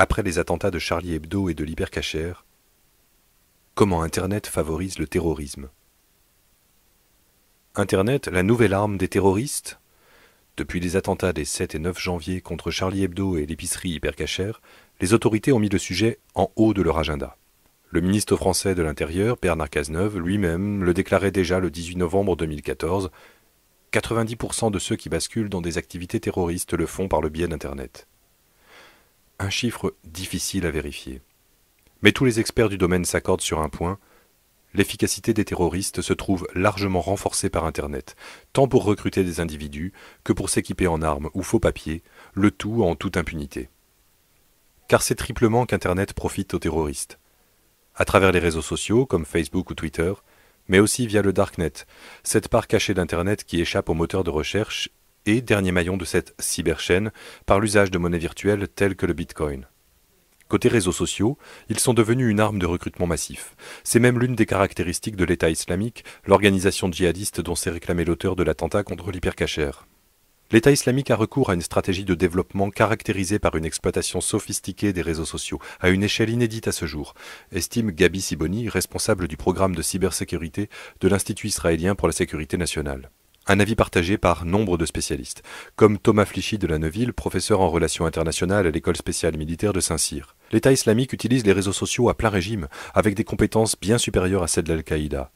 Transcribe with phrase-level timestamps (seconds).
[0.00, 2.32] après les attentats de Charlie Hebdo et de l'hypercacher,
[3.74, 5.68] comment Internet favorise le terrorisme?
[7.74, 9.78] Internet, la nouvelle arme des terroristes?
[10.56, 14.52] Depuis les attentats des 7 et 9 janvier contre Charlie Hebdo et l'épicerie hypercacher,
[15.02, 17.36] les autorités ont mis le sujet en haut de leur agenda.
[17.90, 23.10] Le ministre français de l'Intérieur, Bernard Cazeneuve, lui-même le déclarait déjà le 18 novembre 2014
[23.92, 28.06] 90% de ceux qui basculent dans des activités terroristes le font par le biais d'Internet.
[29.42, 31.22] Un chiffre difficile à vérifier.
[32.02, 33.98] Mais tous les experts du domaine s'accordent sur un point.
[34.74, 38.16] L'efficacité des terroristes se trouve largement renforcée par Internet,
[38.52, 42.02] tant pour recruter des individus que pour s'équiper en armes ou faux papiers,
[42.34, 43.70] le tout en toute impunité.
[44.88, 47.18] Car c'est triplement qu'Internet profite aux terroristes.
[47.94, 50.12] À travers les réseaux sociaux comme Facebook ou Twitter,
[50.68, 51.86] mais aussi via le Darknet,
[52.24, 54.90] cette part cachée d'Internet qui échappe aux moteurs de recherche
[55.26, 57.10] et dernier maillon de cette cyberchaîne
[57.46, 59.66] par l'usage de monnaies virtuelles telles que le Bitcoin.
[60.48, 63.54] Côté réseaux sociaux, ils sont devenus une arme de recrutement massif.
[63.84, 68.42] C'est même l'une des caractéristiques de l'État islamique, l'organisation djihadiste dont s'est réclamé l'auteur de
[68.42, 69.86] l'attentat contre l'hypercachère.
[70.50, 75.02] L'État islamique a recours à une stratégie de développement caractérisée par une exploitation sophistiquée des
[75.02, 77.14] réseaux sociaux, à une échelle inédite à ce jour,
[77.52, 80.68] estime Gabi Siboni, responsable du programme de cybersécurité
[81.00, 83.10] de l'Institut israélien pour la sécurité nationale.
[83.46, 85.42] Un avis partagé par nombre de spécialistes,
[85.74, 89.80] comme Thomas Flichy de la Neuville, professeur en relations internationales à l'école spéciale militaire de
[89.80, 90.36] Saint-Cyr.
[90.52, 94.48] L'État islamique utilise les réseaux sociaux à plein régime, avec des compétences bien supérieures à
[94.48, 95.32] celles de l'Al-Qaïda.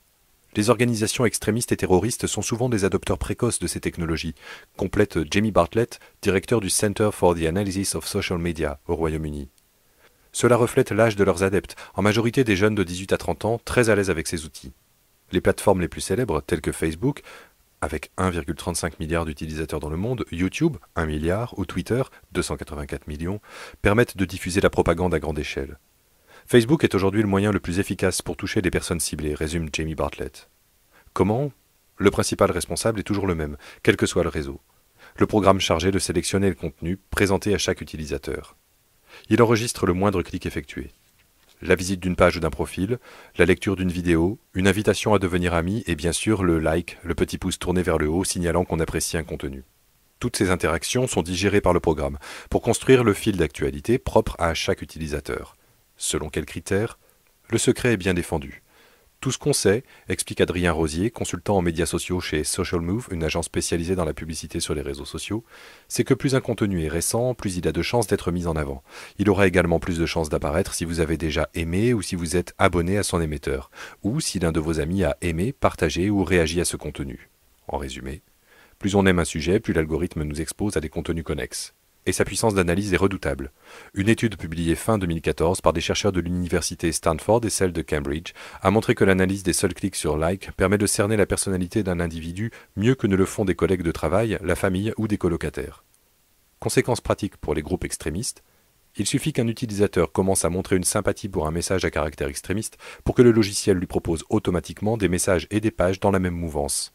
[0.56, 4.36] Les organisations extrémistes et terroristes sont souvent des adopteurs précoces de ces technologies,
[4.76, 9.48] complète Jamie Bartlett, directeur du Center for the Analysis of Social Media au Royaume-Uni.
[10.30, 13.60] Cela reflète l'âge de leurs adeptes, en majorité des jeunes de 18 à 30 ans,
[13.64, 14.72] très à l'aise avec ces outils.
[15.32, 17.22] Les plateformes les plus célèbres, telles que Facebook,
[17.84, 23.40] avec 1,35 milliard d'utilisateurs dans le monde, YouTube, 1 milliard, ou Twitter, 284 millions,
[23.82, 25.78] permettent de diffuser la propagande à grande échelle.
[26.46, 29.94] Facebook est aujourd'hui le moyen le plus efficace pour toucher des personnes ciblées, résume Jamie
[29.94, 30.48] Bartlett.
[31.12, 31.52] Comment?
[31.96, 34.60] Le principal responsable est toujours le même, quel que soit le réseau.
[35.16, 38.56] Le programme chargé de sélectionner le contenu présenté à chaque utilisateur.
[39.28, 40.90] Il enregistre le moindre clic effectué.
[41.62, 42.98] La visite d'une page ou d'un profil,
[43.36, 47.14] la lecture d'une vidéo, une invitation à devenir ami et bien sûr le like, le
[47.14, 49.64] petit pouce tourné vers le haut signalant qu'on apprécie un contenu.
[50.18, 52.18] Toutes ces interactions sont digérées par le programme
[52.50, 55.54] pour construire le fil d'actualité propre à chaque utilisateur.
[55.96, 56.98] Selon quels critères?
[57.50, 58.63] Le secret est bien défendu.
[59.24, 63.24] Tout ce qu'on sait, explique Adrien Rosier, consultant en médias sociaux chez Social Move, une
[63.24, 65.44] agence spécialisée dans la publicité sur les réseaux sociaux,
[65.88, 68.54] c'est que plus un contenu est récent, plus il a de chances d'être mis en
[68.54, 68.82] avant.
[69.18, 72.36] Il aura également plus de chances d'apparaître si vous avez déjà aimé ou si vous
[72.36, 73.70] êtes abonné à son émetteur,
[74.02, 77.30] ou si l'un de vos amis a aimé, partagé ou réagi à ce contenu.
[77.66, 78.20] En résumé,
[78.78, 81.72] plus on aime un sujet, plus l'algorithme nous expose à des contenus connexes
[82.06, 83.52] et sa puissance d'analyse est redoutable.
[83.94, 88.32] Une étude publiée fin 2014 par des chercheurs de l'université Stanford et celle de Cambridge
[88.62, 92.00] a montré que l'analyse des seuls clics sur like permet de cerner la personnalité d'un
[92.00, 95.84] individu mieux que ne le font des collègues de travail, la famille ou des colocataires.
[96.60, 98.42] Conséquence pratique pour les groupes extrémistes,
[98.96, 102.78] il suffit qu'un utilisateur commence à montrer une sympathie pour un message à caractère extrémiste
[103.02, 106.36] pour que le logiciel lui propose automatiquement des messages et des pages dans la même
[106.36, 106.93] mouvance.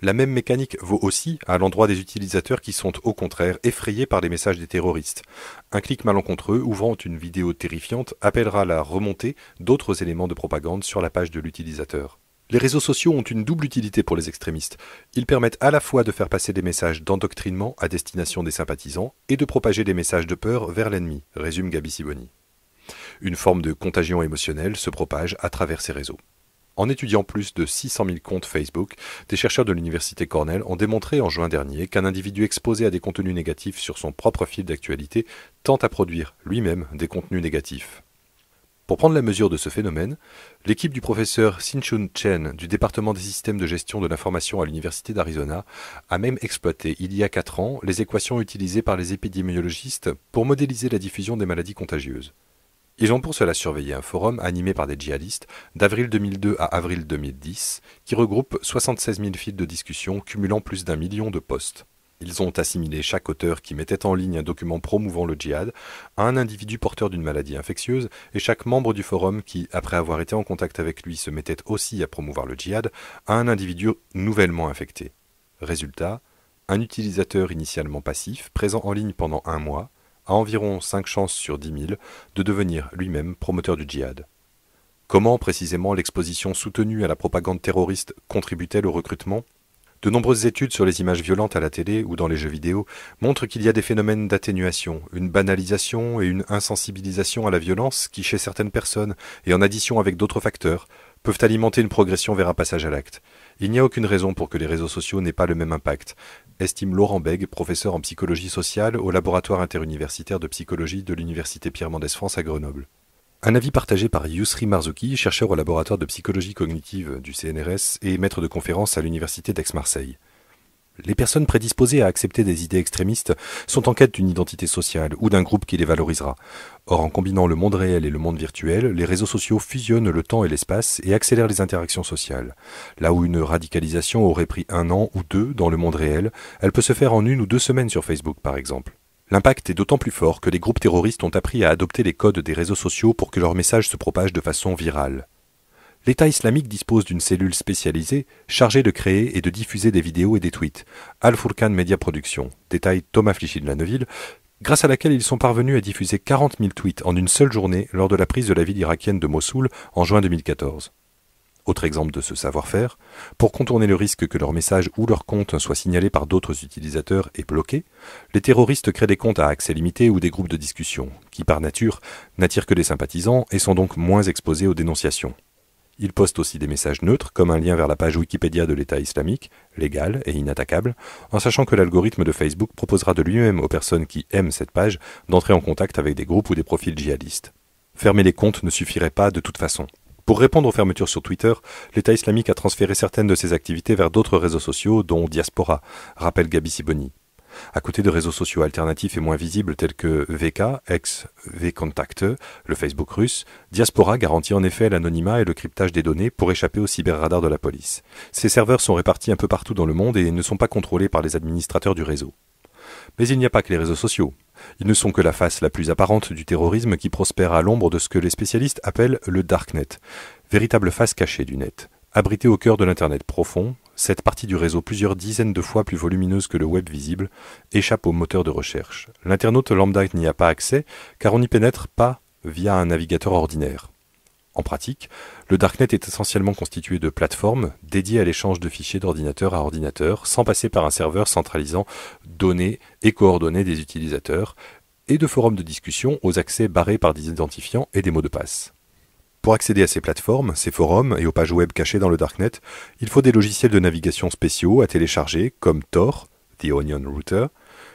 [0.00, 4.20] La même mécanique vaut aussi à l'endroit des utilisateurs qui sont au contraire effrayés par
[4.20, 5.22] les messages des terroristes.
[5.72, 11.00] Un clic malencontreux ouvrant une vidéo terrifiante appellera la remontée d'autres éléments de propagande sur
[11.00, 12.20] la page de l'utilisateur.
[12.50, 14.78] Les réseaux sociaux ont une double utilité pour les extrémistes.
[15.14, 19.14] Ils permettent à la fois de faire passer des messages d'endoctrinement à destination des sympathisants
[19.28, 22.30] et de propager des messages de peur vers l'ennemi, résume Gabi Siboni.
[23.20, 26.18] Une forme de contagion émotionnelle se propage à travers ces réseaux.
[26.78, 28.94] En étudiant plus de 600 000 comptes Facebook,
[29.28, 33.00] des chercheurs de l'université Cornell ont démontré en juin dernier qu'un individu exposé à des
[33.00, 35.26] contenus négatifs sur son propre fil d'actualité
[35.64, 38.04] tente à produire lui-même des contenus négatifs.
[38.86, 40.18] Pour prendre la mesure de ce phénomène,
[40.66, 45.12] l'équipe du professeur Sinchun Chen du département des systèmes de gestion de l'information à l'université
[45.12, 45.64] d'Arizona
[46.08, 50.46] a même exploité il y a 4 ans les équations utilisées par les épidémiologistes pour
[50.46, 52.34] modéliser la diffusion des maladies contagieuses.
[53.00, 55.46] Ils ont pour cela surveillé un forum animé par des djihadistes
[55.76, 60.96] d'avril 2002 à avril 2010 qui regroupe 76 000 fils de discussion cumulant plus d'un
[60.96, 61.86] million de posts.
[62.20, 65.72] Ils ont assimilé chaque auteur qui mettait en ligne un document promouvant le djihad
[66.16, 70.20] à un individu porteur d'une maladie infectieuse et chaque membre du forum qui, après avoir
[70.20, 72.90] été en contact avec lui, se mettait aussi à promouvoir le djihad
[73.28, 75.12] à un individu nouvellement infecté.
[75.60, 76.20] Résultat,
[76.66, 79.92] un utilisateur initialement passif, présent en ligne pendant un mois,
[80.28, 81.92] a environ 5 chances sur 10 000
[82.36, 84.26] de devenir lui-même promoteur du djihad.
[85.08, 89.42] Comment précisément l'exposition soutenue à la propagande terroriste contribue-t-elle au recrutement?
[90.00, 92.86] De nombreuses études sur les images violentes à la télé ou dans les jeux vidéo
[93.20, 98.06] montrent qu'il y a des phénomènes d'atténuation, une banalisation et une insensibilisation à la violence
[98.06, 100.86] qui, chez certaines personnes, et en addition avec d'autres facteurs,
[101.24, 103.22] peuvent alimenter une progression vers un passage à l'acte.
[103.58, 106.14] Il n'y a aucune raison pour que les réseaux sociaux n'aient pas le même impact,
[106.60, 111.90] estime Laurent Bègue, professeur en psychologie sociale au laboratoire interuniversitaire de psychologie de l'Université Pierre
[111.90, 112.86] Mendès France à Grenoble.
[113.40, 118.18] Un avis partagé par Yousri Marzouki, chercheur au laboratoire de psychologie cognitive du CNRS et
[118.18, 120.18] maître de conférence à l'Université d'Aix-Marseille.
[121.04, 123.32] Les personnes prédisposées à accepter des idées extrémistes
[123.68, 126.34] sont en quête d'une identité sociale ou d'un groupe qui les valorisera.
[126.86, 130.22] Or, en combinant le monde réel et le monde virtuel, les réseaux sociaux fusionnent le
[130.24, 132.56] temps et l'espace et accélèrent les interactions sociales.
[132.98, 136.72] Là où une radicalisation aurait pris un an ou deux dans le monde réel, elle
[136.72, 138.98] peut se faire en une ou deux semaines sur Facebook, par exemple.
[139.30, 142.38] L'impact est d'autant plus fort que les groupes terroristes ont appris à adopter les codes
[142.38, 145.28] des réseaux sociaux pour que leurs messages se propagent de façon virale.
[146.06, 150.40] L'État islamique dispose d'une cellule spécialisée chargée de créer et de diffuser des vidéos et
[150.40, 150.86] des tweets.
[151.20, 154.06] Al-Furqan Media Production, détaille Thomas Flichy de la Neuville,
[154.62, 157.88] grâce à laquelle ils sont parvenus à diffuser 40 000 tweets en une seule journée
[157.92, 160.92] lors de la prise de la ville irakienne de Mossoul en juin 2014.
[161.68, 162.96] Autre exemple de ce savoir-faire,
[163.36, 167.28] pour contourner le risque que leur message ou leur compte soit signalé par d'autres utilisateurs
[167.34, 167.84] et bloqué,
[168.32, 171.60] les terroristes créent des comptes à accès limité ou des groupes de discussion, qui par
[171.60, 172.00] nature
[172.38, 175.34] n'attirent que des sympathisants et sont donc moins exposés aux dénonciations.
[175.98, 178.98] Il poste aussi des messages neutres, comme un lien vers la page Wikipédia de l'État
[178.98, 180.96] islamique, légal et inattaquable,
[181.32, 184.98] en sachant que l'algorithme de Facebook proposera de lui-même aux personnes qui aiment cette page
[185.28, 187.52] d'entrer en contact avec des groupes ou des profils djihadistes.
[187.94, 189.86] Fermer les comptes ne suffirait pas de toute façon.
[190.28, 191.54] Pour répondre aux fermetures sur Twitter,
[191.96, 195.80] l'État islamique a transféré certaines de ses activités vers d'autres réseaux sociaux, dont Diaspora,
[196.16, 197.12] rappelle Gabi Siboni
[197.72, 202.26] à côté de réseaux sociaux alternatifs et moins visibles tels que VK, ex-VKontakte,
[202.66, 206.78] le Facebook russe, Diaspora garantit en effet l'anonymat et le cryptage des données pour échapper
[206.78, 208.02] aux cyberradars de la police.
[208.30, 211.08] Ces serveurs sont répartis un peu partout dans le monde et ne sont pas contrôlés
[211.08, 212.34] par les administrateurs du réseau.
[213.18, 214.34] Mais il n'y a pas que les réseaux sociaux.
[214.80, 217.90] Ils ne sont que la face la plus apparente du terrorisme qui prospère à l'ombre
[217.90, 219.88] de ce que les spécialistes appellent le darknet,
[220.50, 221.88] véritable face cachée du net.
[222.12, 225.96] Abritée au cœur de l'Internet profond, cette partie du réseau plusieurs dizaines de fois plus
[225.96, 227.28] volumineuse que le web visible
[227.72, 229.08] échappe au moteur de recherche.
[229.24, 230.86] L'internaute lambda n'y a pas accès
[231.18, 233.90] car on n'y pénètre pas via un navigateur ordinaire.
[234.54, 235.10] En pratique,
[235.48, 240.26] le Darknet est essentiellement constitué de plateformes dédiées à l'échange de fichiers d'ordinateur à ordinateur
[240.26, 241.86] sans passer par un serveur centralisant
[242.26, 244.56] données et coordonnées des utilisateurs
[245.08, 248.28] et de forums de discussion aux accès barrés par des identifiants et des mots de
[248.28, 248.74] passe.
[249.40, 252.50] Pour accéder à ces plateformes, ces forums et aux pages web cachées dans le Darknet,
[253.00, 256.28] il faut des logiciels de navigation spéciaux à télécharger, comme Tor,
[256.58, 257.46] The Onion Router.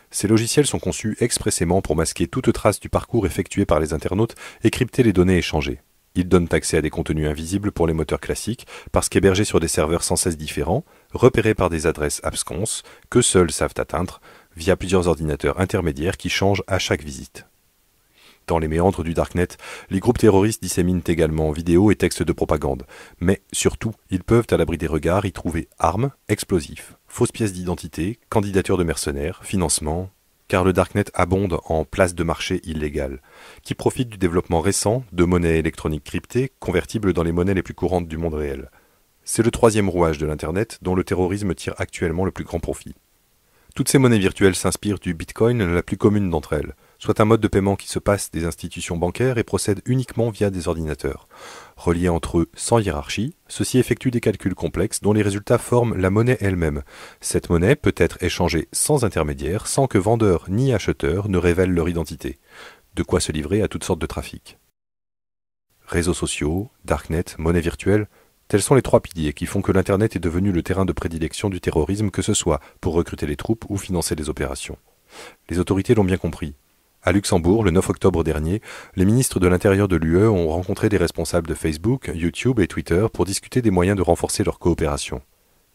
[0.10, 4.36] Ces logiciels sont conçus expressément pour masquer toute trace du parcours effectué par les internautes
[4.64, 5.82] et crypter les données échangées.
[6.16, 9.68] Ils donnent accès à des contenus invisibles pour les moteurs classiques, parce qu'hébergés sur des
[9.68, 14.22] serveurs sans cesse différents, repérés par des adresses absconses, que seuls savent atteindre,
[14.56, 17.46] via plusieurs ordinateurs intermédiaires qui changent à chaque visite.
[18.46, 19.48] Dans les méandres du Darknet,
[19.90, 22.86] les groupes terroristes disséminent également vidéos et textes de propagande.
[23.20, 28.20] Mais surtout, ils peuvent, à l'abri des regards, y trouver armes, explosifs, fausses pièces d'identité,
[28.30, 30.10] candidatures de mercenaires, financement,
[30.48, 33.22] car le Darknet abonde en places de marché illégales,
[33.64, 37.74] qui profitent du développement récent de monnaies électroniques cryptées convertibles dans les monnaies les plus
[37.74, 38.70] courantes du monde réel.
[39.24, 42.96] C'est le troisième rouage de l'Internet dont le terrorisme tire actuellement le plus grand profit.
[43.76, 47.42] Toutes ces monnaies virtuelles s'inspirent du Bitcoin, la plus commune d'entre elles soit un mode
[47.42, 51.28] de paiement qui se passe des institutions bancaires et procède uniquement via des ordinateurs.
[51.76, 56.10] Reliés entre eux sans hiérarchie, ceux-ci effectuent des calculs complexes dont les résultats forment la
[56.10, 56.82] monnaie elle-même.
[57.20, 61.90] Cette monnaie peut être échangée sans intermédiaire, sans que vendeur ni acheteur ne révèlent leur
[61.90, 62.40] identité.
[62.96, 64.58] De quoi se livrer à toutes sortes de trafics.
[65.86, 68.08] Réseaux sociaux, darknet, monnaie virtuelle,
[68.48, 71.50] Tels sont les trois piliers qui font que l'Internet est devenu le terrain de prédilection
[71.50, 74.78] du terrorisme, que ce soit pour recruter les troupes ou financer les opérations.
[75.50, 76.56] Les autorités l'ont bien compris.
[77.06, 78.62] À Luxembourg, le 9 octobre dernier,
[78.96, 83.08] les ministres de l'Intérieur de l'UE ont rencontré des responsables de Facebook, YouTube et Twitter
[83.12, 85.22] pour discuter des moyens de renforcer leur coopération.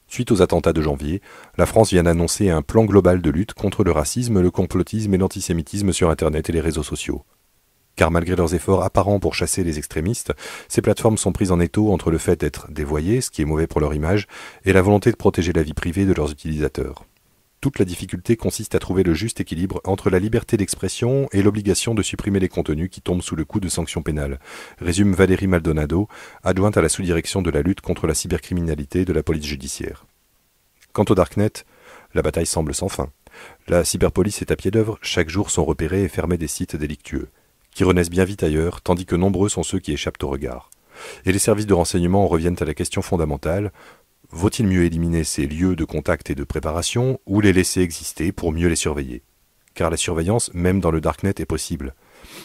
[0.07, 1.21] Suite aux attentats de janvier,
[1.59, 5.19] la France vient d'annoncer un plan global de lutte contre le racisme, le complotisme et
[5.19, 7.25] l'antisémitisme sur Internet et les réseaux sociaux.
[7.95, 10.33] Car malgré leurs efforts apparents pour chasser les extrémistes,
[10.69, 13.67] ces plateformes sont prises en étau entre le fait d'être dévoyées, ce qui est mauvais
[13.67, 14.29] pour leur image,
[14.65, 17.05] et la volonté de protéger la vie privée de leurs utilisateurs.
[17.61, 21.93] Toute la difficulté consiste à trouver le juste équilibre entre la liberté d'expression et l'obligation
[21.93, 24.39] de supprimer les contenus qui tombent sous le coup de sanctions pénales,
[24.81, 26.07] résume Valérie Maldonado,
[26.45, 30.07] adjointe à la sous-direction de la lutte contre la cybercriminalité de la police judiciaire.
[30.93, 31.65] Quant au Darknet,
[32.15, 33.11] la bataille semble sans fin.
[33.67, 37.29] La cyberpolice est à pied d'œuvre, chaque jour sont repérés et fermés des sites délictueux,
[37.73, 40.71] qui renaissent bien vite ailleurs, tandis que nombreux sont ceux qui échappent au regard.
[41.25, 43.73] Et les services de renseignement reviennent à la question fondamentale
[44.31, 48.53] Vaut-il mieux éliminer ces lieux de contact et de préparation ou les laisser exister pour
[48.53, 49.23] mieux les surveiller?
[49.75, 51.95] Car la surveillance, même dans le darknet, est possible.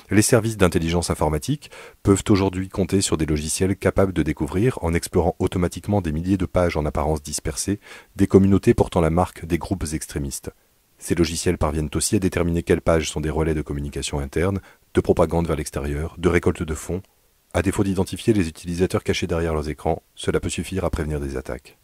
[0.09, 1.71] Les services d'intelligence informatique
[2.01, 6.45] peuvent aujourd'hui compter sur des logiciels capables de découvrir, en explorant automatiquement des milliers de
[6.45, 7.79] pages en apparence dispersées,
[8.15, 10.51] des communautés portant la marque des groupes extrémistes.
[10.99, 14.61] Ces logiciels parviennent aussi à déterminer quelles pages sont des relais de communication interne,
[14.93, 17.01] de propagande vers l'extérieur, de récolte de fonds.
[17.55, 21.37] À défaut d'identifier les utilisateurs cachés derrière leurs écrans, cela peut suffire à prévenir des
[21.37, 21.77] attaques.